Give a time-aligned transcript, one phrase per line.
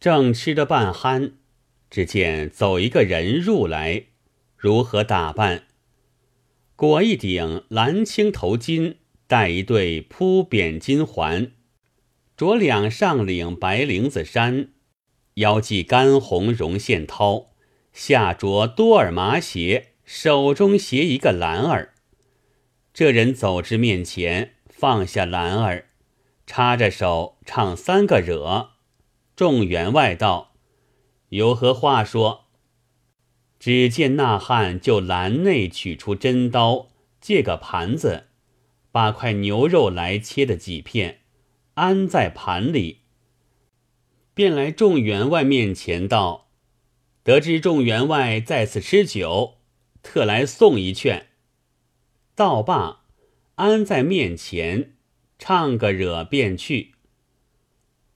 [0.00, 1.32] 正吃得半酣，
[1.90, 4.04] 只见走一个人入来，
[4.56, 5.64] 如何打扮？
[6.74, 11.52] 裹一顶蓝青头巾，戴一对铺扁金环，
[12.34, 14.70] 着两上领白绫子衫，
[15.34, 17.48] 腰系干红绒线绦，
[17.92, 21.92] 下着多尔麻鞋，手中携一个篮儿。
[22.94, 25.90] 这人走至面前，放下篮儿，
[26.46, 28.70] 插着手唱三个惹。
[29.40, 30.52] 众员外道
[31.30, 32.44] ：“有何话说？”
[33.58, 36.90] 只见那汉就篮内取出真刀，
[37.22, 38.24] 借个盘子，
[38.92, 41.20] 把块牛肉来切的几片，
[41.72, 42.98] 安在盘里，
[44.34, 46.50] 便来众员外面前道
[47.24, 49.54] ：“得知众员外在此吃酒，
[50.02, 51.28] 特来送一券。”
[52.36, 53.04] 道罢，
[53.54, 54.96] 安在面前，
[55.38, 56.92] 唱个惹便去。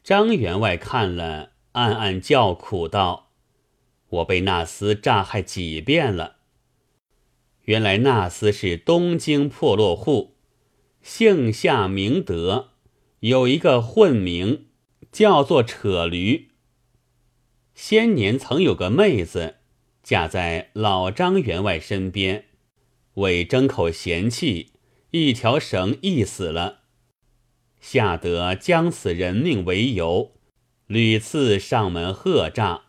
[0.04, 3.30] 张员外看了，暗暗叫苦道
[4.10, 6.36] ：“我被那厮诈害几遍了。
[7.62, 10.36] 原来那厮是东京破落户，
[11.00, 12.72] 姓夏名德，
[13.20, 14.66] 有一个混名，
[15.10, 16.50] 叫做扯驴。
[17.74, 19.54] 先年曾有个妹子，
[20.02, 22.44] 嫁在老张员外身边。”
[23.14, 24.72] 为争口嫌弃，
[25.12, 26.80] 一条绳缢死了。
[27.86, 30.32] 夏德将此人命为由，
[30.86, 32.84] 屡次上门喝诈，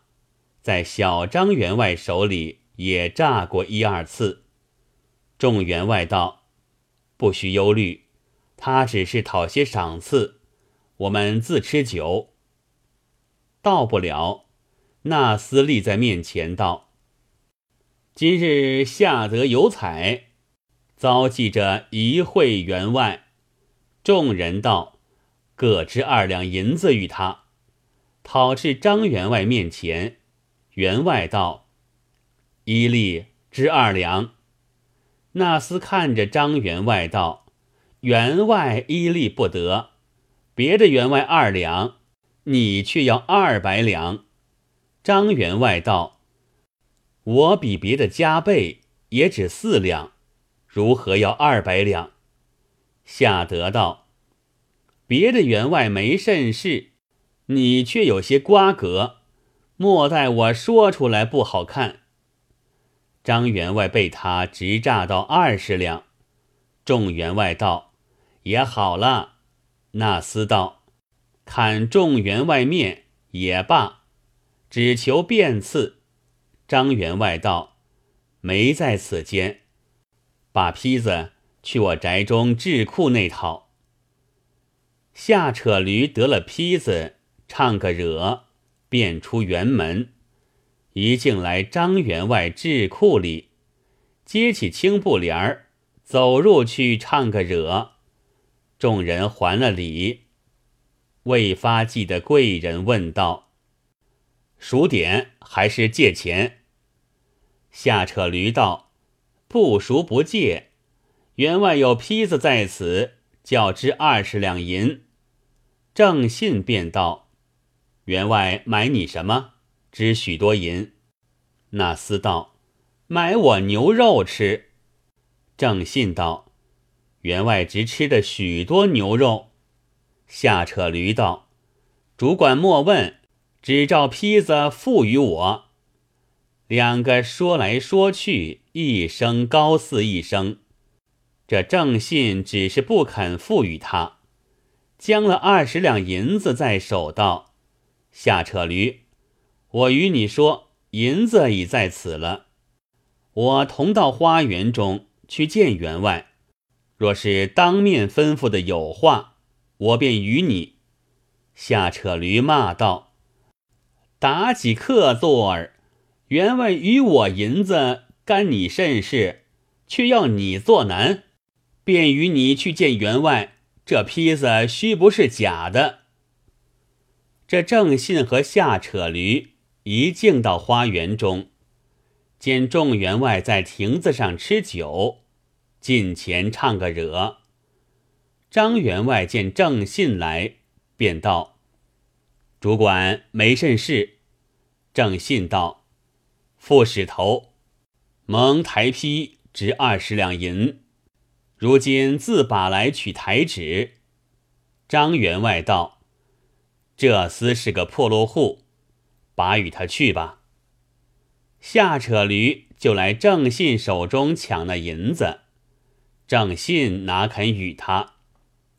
[0.62, 4.44] 在小张员外手里也诈过一二次。
[5.36, 6.46] 众员外道
[7.18, 8.06] ：“不需忧虑，
[8.56, 10.40] 他只是讨些赏赐，
[10.96, 12.30] 我们自吃酒。”
[13.60, 14.46] 到不了，
[15.02, 16.94] 那厮立在面前道。
[18.14, 20.28] 今日夏得有彩，
[20.96, 23.25] 遭记着一会员外。
[24.06, 25.00] 众人道
[25.56, 27.40] ：“各支二两银子与他。”
[28.22, 30.18] 讨至张员外面前，
[30.74, 31.66] 员外道
[32.66, 34.34] ：“一粒支二两。”
[35.34, 37.46] 那厮看着张员外道
[38.02, 39.90] ：“员外一粒不得，
[40.54, 41.96] 别的员外二两，
[42.44, 44.26] 你却要二百两。”
[45.02, 46.20] 张员外道。
[47.24, 50.12] 我比别的加倍，也只四两，
[50.68, 52.12] 如何要二百两？
[53.06, 54.08] 夏德道
[55.06, 56.90] ：“别的员外没甚事，
[57.46, 59.20] 你却有些瓜葛，
[59.76, 62.00] 莫待我说出来不好看。”
[63.22, 66.04] 张员外被他直诈到二十两，
[66.84, 67.94] 众员外道
[68.42, 69.36] ：“也好了。”
[69.92, 70.84] 那厮道
[71.46, 74.02] ：“看众员外面也罢，
[74.68, 76.02] 只求便次。”
[76.68, 77.78] 张员外道
[78.42, 79.60] ：“没在此间，
[80.50, 81.32] 把坯子
[81.66, 83.72] 去我宅中智库那套。”
[85.12, 87.16] 下扯驴得了坯子，
[87.48, 88.44] 唱个惹，
[88.88, 90.12] 便出辕门，
[90.92, 93.48] 一进来张员外智库里，
[94.24, 95.66] 接起青布帘儿，
[96.04, 97.94] 走入去唱个惹。
[98.78, 100.26] 众人还了礼，
[101.24, 103.50] 未发迹的贵人问道。
[104.58, 106.58] 数点还是借钱？
[107.72, 108.92] 下扯驴道
[109.48, 110.68] ：“不赎不借。
[111.36, 115.04] 员外有坯子在此，较之二十两银。”
[115.94, 117.30] 正信便道
[118.04, 119.54] ：“员外买你什么？
[119.90, 120.92] 值许多银？”
[121.70, 122.56] 那厮道
[123.08, 124.72] ：“买我牛肉吃。”
[125.56, 126.52] 正信道
[127.22, 129.52] ：“员外直吃的许多牛肉。”
[130.28, 131.48] 下扯驴道
[132.18, 133.14] ：“主管莫问。”
[133.62, 135.64] 只照坯子付与我，
[136.68, 140.58] 两个说来说去，一声高似一声。
[141.46, 144.18] 这正信只是不肯付与他，
[144.98, 147.54] 将了二十两银子在手道
[148.10, 149.02] ：“下扯驴，
[149.70, 152.46] 我与你说，银子已在此了。
[153.32, 156.28] 我同到花园中去见员外，
[156.96, 159.34] 若是当面吩咐的有话，
[159.76, 160.76] 我便与你。”
[161.54, 163.14] 下扯驴骂道。
[164.18, 165.74] 打几客座儿，
[166.28, 169.44] 员外与我银子干你甚事？
[169.86, 171.22] 却要你做难，
[171.86, 173.52] 便与你去见员外。
[173.86, 176.00] 这坯子须不是假的。
[177.46, 179.52] 这正信和下扯驴
[179.84, 181.50] 一进到花园中，
[182.40, 185.18] 见众员外在亭子上吃酒，
[185.80, 187.36] 近前唱个惹。
[188.50, 190.54] 张员外见正信来，
[190.96, 191.60] 便道。
[192.58, 194.14] 主管没甚事，
[194.92, 195.84] 正信道
[196.58, 197.52] ：“副使头
[198.24, 200.80] 蒙台批值二十两银，
[201.56, 203.94] 如今自把来取台纸。”
[204.88, 206.00] 张员外道
[206.96, 208.62] ：“这厮是个破落户，
[209.34, 210.40] 把与他去吧。”
[211.60, 215.40] 下扯驴就来郑信手中抢那银子，
[216.28, 218.14] 郑信哪肯与他，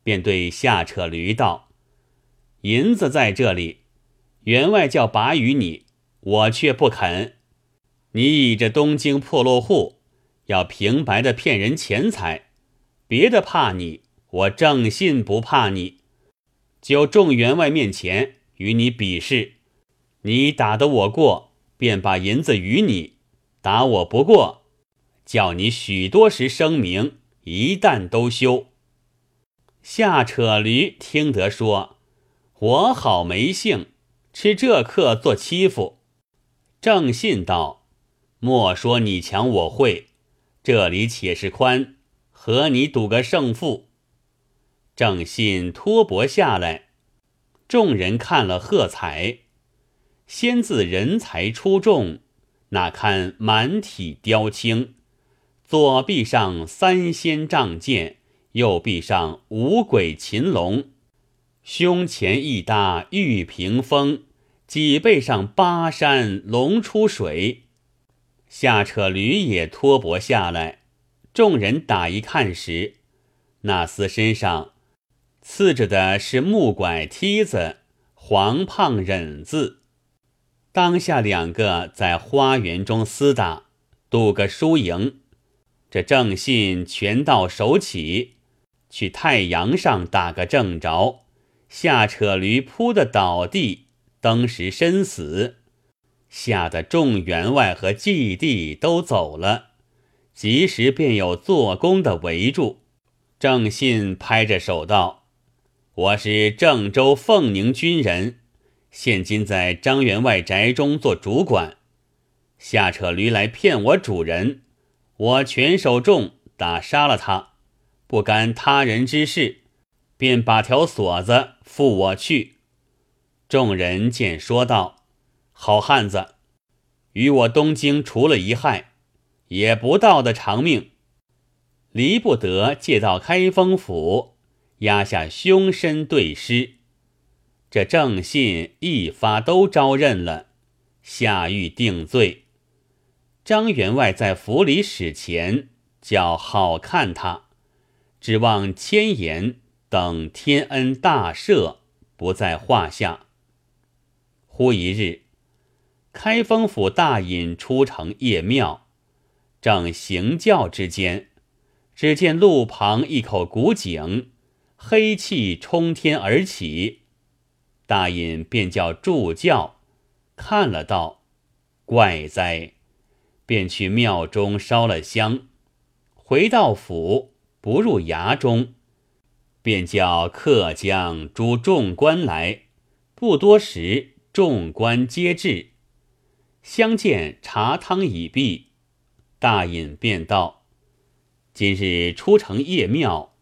[0.03, 1.67] 便对下扯驴道
[2.61, 3.81] ：“银子在这里，
[4.43, 5.85] 员外叫把与你，
[6.21, 7.35] 我却不肯。
[8.13, 9.99] 你倚着东京破落户，
[10.45, 12.46] 要平白的骗人钱财，
[13.07, 15.97] 别的怕你，我郑信不怕你。
[16.81, 19.53] 就众员外面前与你比试，
[20.21, 21.45] 你打得我过。”
[21.77, 23.17] 便把银子与你，
[23.61, 24.63] 打我不过，
[25.27, 28.69] 叫你许多时声明，一旦都休。
[29.83, 31.97] 下扯驴听得说，
[32.57, 33.89] 我好没性，
[34.33, 35.99] 吃这客做欺负。
[36.81, 37.85] 正信道：
[38.39, 40.07] 莫说你强我会，
[40.63, 41.96] 这里且是宽，
[42.47, 43.89] 和你赌个胜负。
[44.95, 46.83] 正信托钵下来，
[47.67, 49.39] 众人看了喝彩。
[50.27, 52.19] 先自人才出众，
[52.69, 54.93] 那堪满体雕青？
[55.65, 58.15] 左臂上三仙仗剑，
[58.53, 60.85] 右臂上五鬼擒龙，
[61.63, 64.23] 胸前一搭玉屏风，
[64.65, 67.63] 脊背上巴山龙出水。
[68.47, 70.76] 下车驴也托钵下来，
[71.37, 72.95] 众人打一看时，
[73.61, 74.71] 那厮身上
[75.39, 77.77] 刺着的是木拐梯子，
[78.15, 79.81] 黄胖忍字。
[80.71, 83.65] 当下两个在花园中厮打，
[84.09, 85.19] 赌个输赢。
[85.91, 88.37] 这正信拳到手起，
[88.89, 91.25] 去太阳上打个正着，
[91.69, 93.89] 下扯驴扑的倒地，
[94.19, 95.57] 登时身死，
[96.29, 99.66] 吓得众员外和祭地都走了。
[100.37, 102.83] 及时便有做工的围住。
[103.39, 105.25] 郑信拍着手道
[105.95, 108.37] ：“我是郑州凤宁军人。”
[108.91, 111.77] 现今在张员外宅中做主管，
[112.59, 114.61] 下扯驴来骗我主人，
[115.17, 117.53] 我拳手重，打杀了他，
[118.05, 119.61] 不干他人之事，
[120.17, 122.57] 便把条锁子付我去。
[123.49, 124.97] 众人见说道
[125.51, 126.35] ：“好汉子，
[127.13, 128.91] 与我东京除了一害，
[129.49, 130.91] 也不到的长命，
[131.91, 134.35] 离不得借到开封府，
[134.79, 136.75] 压下凶身对尸。”
[137.69, 140.47] 这正信一发都招认了，
[141.01, 142.45] 下狱定罪。
[143.43, 145.69] 张员外在府里使钱，
[146.01, 147.43] 叫好看他，
[148.21, 149.55] 指望千言
[149.89, 151.77] 等天恩大赦，
[152.15, 153.25] 不在话下。
[154.47, 155.23] 忽一日，
[156.13, 158.86] 开封府大尹出城谒庙，
[159.61, 161.29] 正行教之间，
[161.95, 164.31] 只见路旁一口古井，
[164.75, 167.01] 黑气冲天而起。
[167.85, 169.79] 大隐便叫助教
[170.35, 171.23] 看了道
[171.85, 172.73] ：“怪哉！”
[173.47, 175.47] 便去庙中烧了香，
[176.13, 178.73] 回到府不入衙中，
[179.61, 182.63] 便叫客将诸众官来。
[183.15, 185.69] 不多时，众官皆至，
[186.61, 188.66] 相见茶汤已毕，
[189.39, 190.63] 大隐便道
[191.53, 193.33] ：“今日出城夜庙，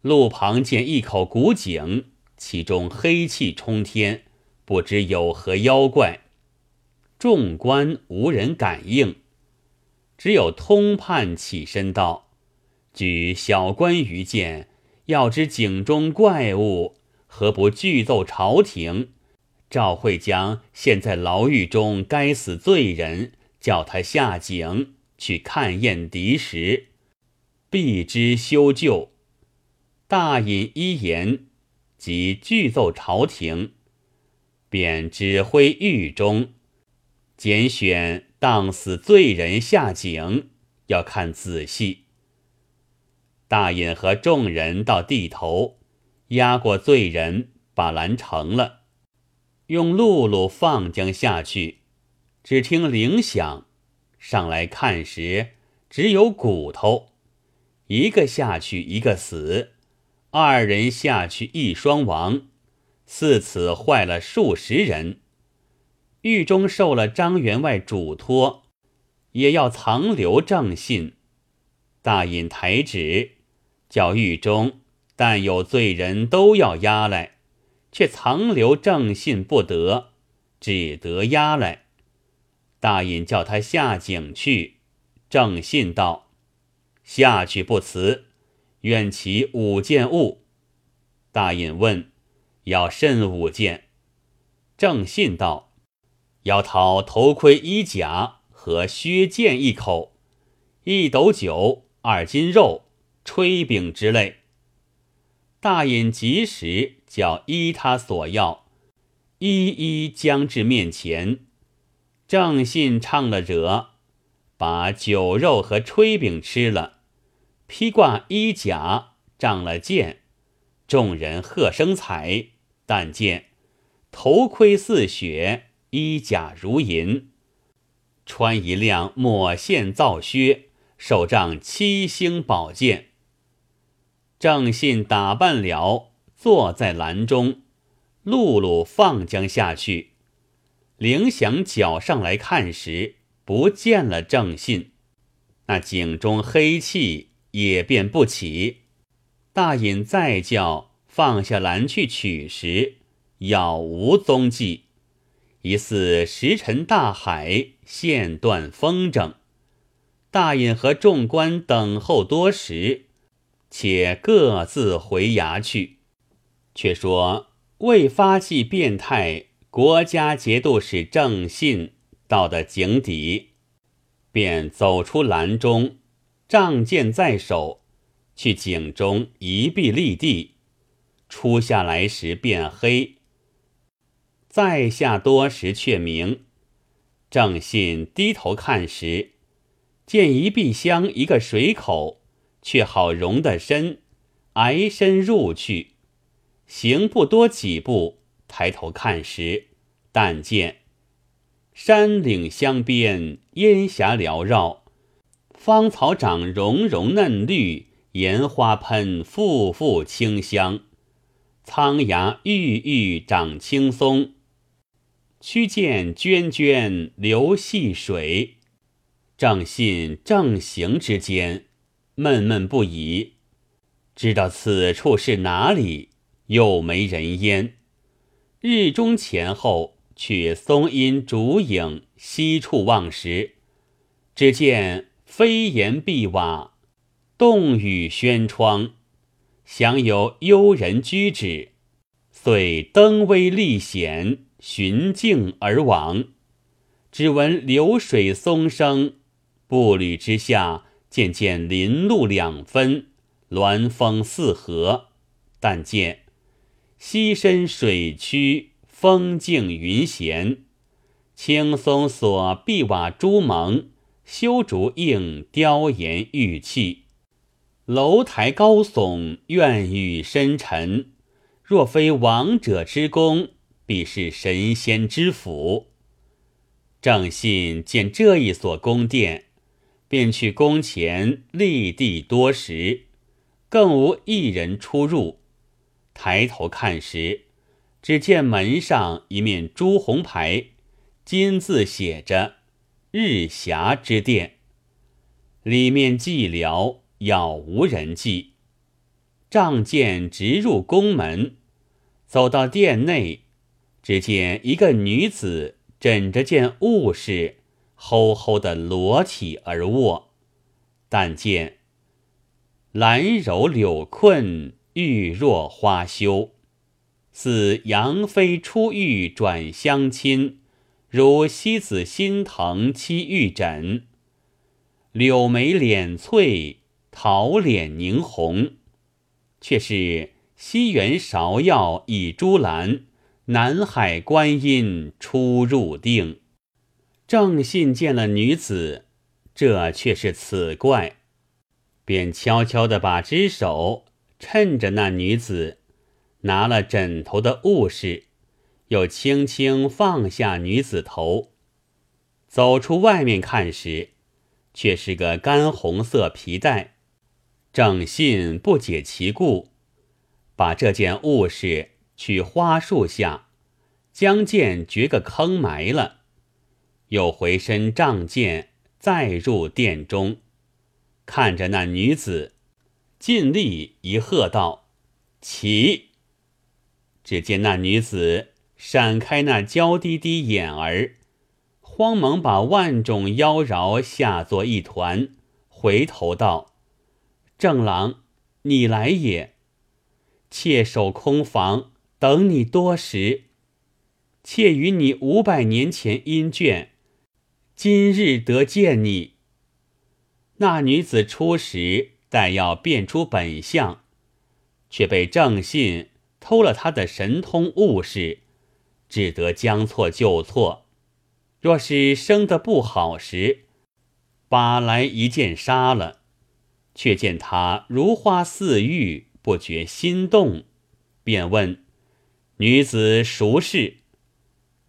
[0.00, 4.24] 路旁见一口古井。”其中黑气冲天，
[4.64, 6.20] 不知有何妖怪。
[7.16, 9.16] 众官无人感应，
[10.18, 12.28] 只有通判起身道
[12.92, 14.68] ：“据小官愚见，
[15.06, 19.10] 要知井中怪物，何不具奏朝廷？
[19.70, 26.88] 赵会将现在牢狱中该死罪人，叫他下井去看验敌时，
[27.70, 29.12] 必知修旧。”
[30.06, 31.46] 大隐一言。
[31.96, 33.72] 即具奏朝廷，
[34.68, 36.52] 便指挥狱中
[37.34, 40.50] 拣选当死罪人下井，
[40.88, 42.04] 要看仔细。
[43.48, 45.78] 大隐和众人到地头，
[46.28, 48.80] 押过罪人，把拦成了，
[49.68, 51.78] 用辘轳放将下去。
[52.42, 53.66] 只听铃响，
[54.26, 55.48] 上来看时，
[55.90, 57.08] 只有骨头，
[57.88, 59.72] 一个下去，一个死。
[60.30, 62.46] 二人下去一双亡，
[63.04, 65.20] 似此坏了数十人。
[66.22, 68.62] 狱中受了张员外嘱托，
[69.32, 71.16] 也要藏留正信。
[72.00, 73.32] 大隐台旨，
[73.90, 74.80] 叫狱中
[75.14, 77.32] 但有罪人都要押来，
[77.92, 80.12] 却藏留正信不得，
[80.58, 81.83] 只得押来。
[82.84, 84.74] 大隐叫他下井去，
[85.30, 86.28] 正信道
[87.02, 88.26] ：“下去不辞。”
[88.82, 90.44] 愿其五件物。
[91.32, 92.12] 大隐问
[92.64, 93.84] ：“要甚五件？”
[94.76, 95.72] 正信道
[96.44, 100.18] ：“要讨头盔、衣甲和靴剑一口，
[100.82, 102.82] 一斗酒、二斤肉、
[103.24, 104.40] 炊饼之类。
[105.58, 108.66] 大隐及时叫依他所要，
[109.38, 111.46] 一一将至面前。
[112.26, 113.90] 郑信唱了惹，
[114.56, 117.00] 把酒肉和炊饼吃了，
[117.66, 120.22] 披挂衣甲，仗了剑，
[120.86, 122.46] 众人喝声彩。
[122.86, 123.46] 但见
[124.10, 127.30] 头盔似雪，衣甲如银，
[128.26, 133.08] 穿一辆抹线皂靴，手杖七星宝剑。
[134.38, 137.62] 郑信打扮了，坐在篮中，
[138.22, 140.13] 露露放将下去。
[140.96, 144.92] 铃响脚上来看时，不见了正信，
[145.66, 148.78] 那井中黑气也便不起。
[149.52, 150.92] 大隐再叫。
[151.06, 152.94] 放下篮去取时，
[153.38, 154.86] 杳无踪迹，
[155.62, 159.34] 疑似石沉大海，线断风筝。
[160.32, 163.04] 大隐和众官等候多时，
[163.70, 165.98] 且各自回衙去。
[166.74, 171.94] 却说未发迹变态，国家节度使郑信
[172.28, 173.54] 到的井底，
[174.30, 175.96] 便走出篮中，
[176.46, 177.80] 仗剑在手，
[178.36, 180.52] 去井中一臂立地。
[181.28, 183.16] 初下来时变黑，
[184.48, 186.44] 再下多时却明。
[187.28, 189.32] 郑信低头看时，
[190.06, 192.20] 见一壁厢一个水口，
[192.62, 193.98] 却好容得深，
[194.52, 195.94] 挨身入去。
[196.68, 199.68] 行不多几步，抬头看时，
[200.12, 200.76] 但见
[201.72, 204.84] 山岭相边，烟霞缭绕，
[205.50, 210.80] 芳草长茸茸嫩绿，岩花喷馥馥清香。
[211.64, 214.34] 苍崖郁郁长青松，
[215.40, 218.58] 曲涧涓涓流细水。
[219.36, 221.64] 正信正行之间，
[222.14, 223.32] 闷闷不已。
[224.14, 226.10] 知道此处是哪里，
[226.46, 227.78] 又没人烟。
[228.66, 233.56] 日中前后，取松阴竹影西处望时，
[234.34, 236.72] 只见飞檐碧瓦，
[237.36, 238.92] 洞宇轩窗。
[239.66, 241.72] 享有幽人居止，
[242.30, 246.24] 遂登危历险，寻径而往。
[247.12, 249.16] 只闻流水松声，
[249.66, 253.08] 步履之下，渐渐林路两分，
[253.50, 255.08] 鸾峰四合。
[255.60, 256.20] 但见
[257.06, 260.64] 溪深水曲，风静云闲，
[261.36, 263.90] 青松锁碧瓦朱蒙，
[264.24, 267.02] 修竹映雕檐玉砌。
[267.84, 271.10] 楼台高耸，苑宇深沉。
[271.62, 273.48] 若非王者之功，
[273.84, 275.88] 必是神仙之府。
[277.02, 279.44] 郑信见这一所宫殿，
[280.08, 283.02] 便去宫前立地多时，
[283.68, 285.43] 更无一人出入。
[286.14, 287.42] 抬头看时，
[288.00, 290.68] 只见门上一面朱红牌，
[291.24, 292.56] 金字写着
[293.12, 294.54] “日霞之殿”，
[295.62, 297.00] 里面寂寥。
[297.18, 298.54] 杳无人迹，
[299.48, 301.56] 仗剑直入宫门，
[302.26, 303.44] 走到殿内，
[304.02, 307.58] 只见一个女子枕着件物事，
[307.94, 310.32] 厚厚的裸体而卧。
[311.08, 311.78] 但见
[312.92, 316.50] 兰柔柳困，玉若花羞，
[317.30, 320.58] 似杨妃出浴转相亲，
[321.08, 324.06] 如西子心疼栖玉枕，
[325.12, 326.78] 柳眉敛翠。
[327.16, 328.72] 桃脸凝红，
[329.60, 333.04] 却是西园芍药倚朱兰，
[333.44, 336.40] 南海观音出入定。
[337.28, 339.04] 郑信见了女子，
[339.54, 341.18] 这却是此怪，
[342.04, 344.06] 便悄悄地把只手
[344.46, 345.78] 趁着那女子
[346.42, 348.24] 拿了枕头的物事，
[348.88, 351.54] 又轻轻放下女子头，
[352.46, 354.10] 走出外面看时，
[354.74, 356.96] 却是个干红色皮带。
[357.72, 359.70] 郑信不解其故，
[360.54, 363.46] 把这件物事去花树下，
[364.12, 366.18] 将剑掘个坑埋了，
[367.08, 370.36] 又回身仗剑，再入殿中，
[371.24, 372.52] 看着那女子，
[373.24, 374.90] 尽力一喝道
[375.40, 376.10] ：“起！”
[377.24, 381.14] 只见那女子闪开那娇滴滴眼儿，
[381.80, 385.30] 慌忙把万种妖娆吓作一团，
[385.68, 386.74] 回头道。
[387.56, 388.16] 正郎，
[388.64, 389.54] 你来也。
[390.50, 393.44] 妾守空房，等你多时。
[394.42, 396.88] 妾与你五百年前姻眷，
[397.74, 399.36] 今日得见你。”
[400.60, 404.02] 那女子初时待要辨出本相，
[404.90, 406.08] 却被郑信
[406.40, 408.40] 偷了他的神通物事，
[409.08, 410.86] 只得将错就错。
[411.60, 413.66] 若是生得不好时，
[414.48, 416.22] 把来一剑杀了。
[416.96, 420.64] 却见他如花似玉，不觉心动，
[421.22, 421.84] 便问
[422.56, 423.98] 女子孰是？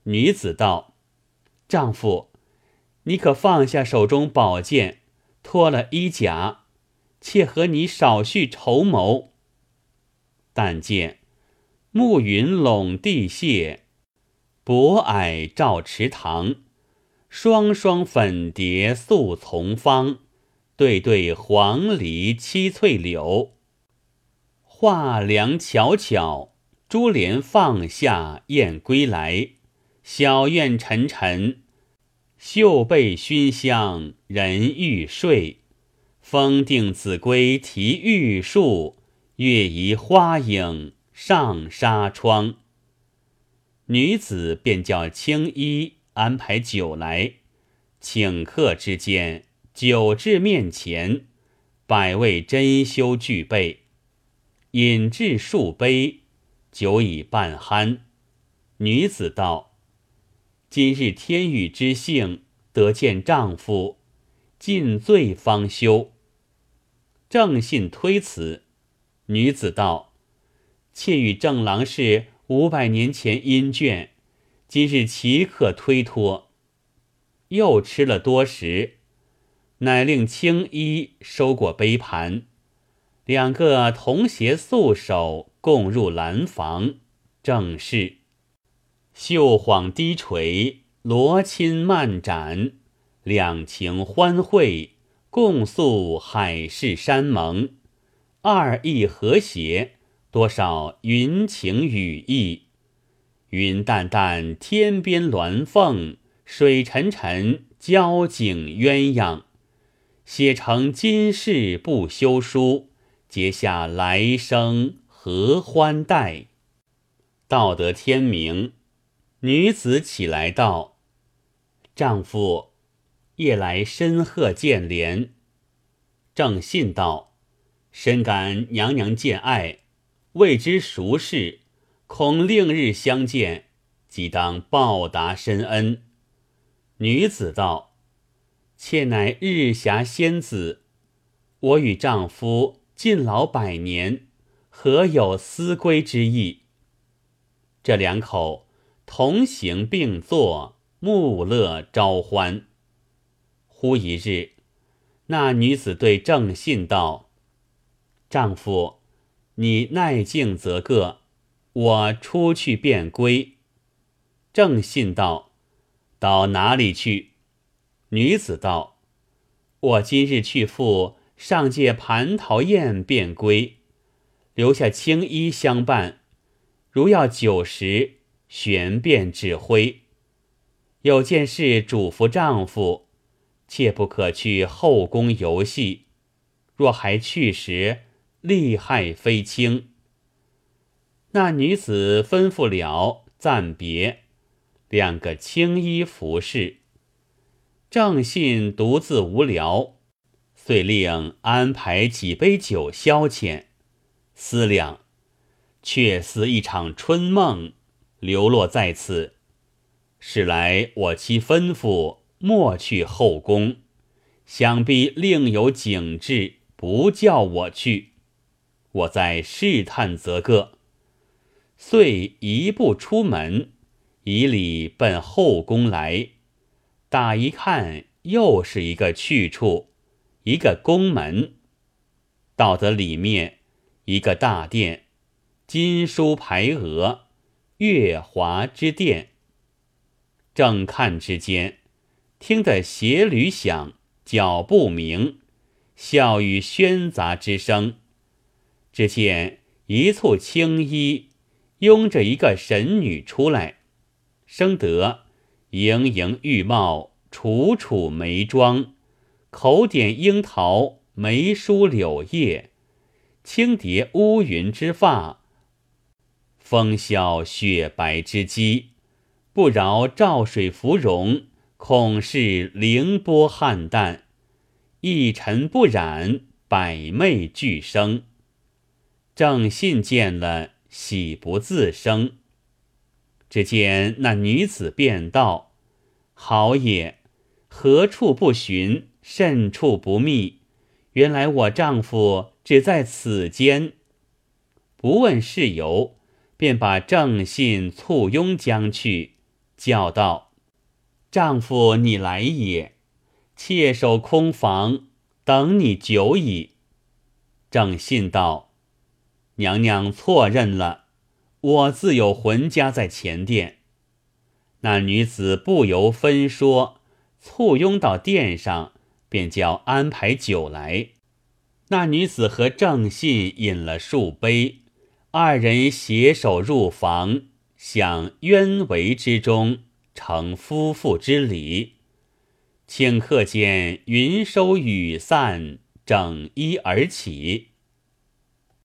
[0.06, 0.96] 女子道
[1.70, 2.32] ：“丈夫，
[3.04, 5.02] 你可放下手中宝剑。”
[5.46, 6.65] 脱了衣甲，
[7.26, 9.34] 妾和你少叙筹谋。
[10.54, 11.22] 但见
[11.90, 13.86] 暮云笼地谢，
[14.64, 16.58] 薄霭照池塘。
[17.28, 20.20] 双双粉蝶宿丛芳，
[20.76, 23.56] 对对黄鹂栖翠柳。
[24.62, 26.54] 画梁巧巧，
[26.88, 29.50] 珠帘放下燕归来。
[30.04, 31.64] 小院沉沉。
[32.38, 35.65] 绣被熏香人欲睡，
[36.28, 38.98] 风定子规题玉树，
[39.36, 42.56] 月移花影上纱窗。
[43.86, 47.34] 女子便叫青衣安排酒来，
[48.02, 51.28] 请客之间，酒至面前，
[51.86, 53.82] 百味珍馐俱备，
[54.72, 56.22] 饮至数杯，
[56.72, 58.00] 酒已半酣。
[58.78, 59.78] 女子道。
[60.72, 62.42] 今日天雨之幸，
[62.74, 64.00] 得见丈夫，
[64.58, 66.14] 尽醉方休。
[67.30, 68.64] 正信推辞，
[69.28, 70.14] 女子道
[70.94, 74.10] ：“妾与正郎是五百年前姻眷，
[74.68, 76.52] 今日岂可推脱？”
[77.50, 78.96] 又吃了多时，
[79.80, 82.44] 乃令青衣收过杯盘，
[83.26, 86.96] 两个同携素手，共入兰房，
[87.44, 88.18] 正是。
[89.14, 92.74] 秀晃低垂，罗衾漫展，
[93.24, 94.95] 两情欢会，
[95.36, 97.72] 共诉海誓山盟。
[98.42, 99.96] 二意和谐，
[100.32, 102.68] 多少云情雨意。
[103.50, 109.42] 云淡淡，天边鸾凤；水沉沉，交颈鸳鸯。
[110.24, 112.92] 写成今世不休书，
[113.28, 116.46] 结下来生合欢带。
[117.50, 118.72] 到得天明。
[119.42, 120.96] 女子起来道
[121.94, 122.70] ：“丈夫，
[123.36, 125.34] 夜来深贺见莲。”
[126.36, 127.36] 正信道
[127.92, 129.80] ：“深感娘娘见爱，
[130.34, 131.60] 未知孰事，
[132.08, 133.66] 恐另日相见，
[134.08, 136.04] 即当报答深恩。”
[136.98, 137.96] 女子道
[138.78, 140.84] ：“妾乃日霞仙子，
[141.60, 144.28] 我与丈夫尽老百年，
[144.70, 146.64] 何有思归之意？”
[147.84, 148.66] 这两口。
[149.08, 152.66] 同行并坐，目乐朝欢。
[153.86, 154.54] 忽一日，
[155.28, 157.30] 那女子对郑信道
[158.32, 158.96] ：“丈夫，
[159.56, 161.20] 你耐静则个，
[161.72, 163.58] 我出去便归。”
[164.52, 165.52] 郑信道
[166.18, 167.34] ：“到哪里去？”
[168.10, 168.98] 女子道
[169.80, 173.78] ：“我今日去赴上界蟠桃宴便归，
[174.56, 176.22] 留下青衣相伴。
[176.90, 178.14] 如要酒食。”
[178.50, 180.02] 旋便指挥，
[181.04, 183.05] 有件事嘱咐丈夫，
[183.76, 186.06] 切不可去后宫游戏。
[186.78, 188.04] 若还去时，
[188.40, 189.90] 利害非轻。
[191.32, 194.20] 那女子吩咐了，暂别，
[194.88, 196.78] 两个青衣服侍。
[197.90, 199.98] 郑信独自无聊，
[200.56, 203.66] 遂令安排几杯酒消遣。
[204.34, 205.02] 思量，
[205.84, 207.74] 却似一场春梦。
[208.22, 209.34] 流落在此，
[210.18, 213.78] 使来我妻吩咐莫去后宫，
[214.46, 218.12] 想必另有景致，不叫我去。
[218.92, 220.78] 我再试探则个，
[221.76, 223.72] 遂一步出门，
[224.26, 226.30] 以礼奔后宫来。
[227.10, 229.90] 打一看，又是一个去处，
[230.44, 231.56] 一个宫门。
[232.56, 233.58] 到得里面，
[234.06, 235.06] 一个大殿，
[235.66, 237.22] 金书牌额。
[237.78, 239.30] 月华之殿，
[240.54, 241.80] 正看之间，
[242.40, 243.94] 听得鞋履响，
[244.24, 245.40] 脚步鸣，
[245.96, 247.96] 笑语喧杂之声。
[248.92, 251.30] 只见一簇青衣
[251.80, 253.80] 拥着一个神女出来，
[254.46, 255.22] 生得
[255.72, 258.94] 盈盈玉貌，楚楚眉妆，
[259.50, 262.72] 口点樱桃，眉梳柳叶，
[263.44, 265.42] 轻叠乌云之发。
[266.58, 268.92] 风萧雪白之肌，
[269.54, 271.44] 不饶照水芙蓉，
[271.78, 274.24] 恐是凌波汉淡。
[275.02, 278.24] 一尘不染，百媚俱生。
[279.36, 282.38] 正信见了，喜不自生。
[283.50, 285.74] 只见那女子便道
[286.34, 287.20] ：“好也，
[287.68, 290.62] 何处不寻，甚处不觅？
[291.14, 293.94] 原来我丈夫只在此间。”
[294.98, 296.16] 不问事由，
[296.58, 299.34] 便把正信簇拥将去，
[299.78, 300.54] 叫道
[301.36, 302.94] ：“丈夫，你来也！
[303.58, 305.08] 妾守空房，
[305.44, 306.76] 等你久矣。”
[307.70, 308.72] 正信道
[309.56, 311.08] ：“娘娘错认了。”
[311.60, 313.80] 我自有魂家在前殿，
[314.80, 317.02] 那女子不由分说，
[317.42, 318.94] 簇拥到殿上，
[319.28, 321.10] 便叫安排酒来。
[321.90, 324.84] 那女子和郑信饮了数杯，
[325.32, 327.42] 二人携手入房，
[327.76, 329.80] 享鸢围之中，
[330.16, 331.98] 成夫妇之礼。
[332.88, 337.75] 顷刻间，云收雨散，整衣而起。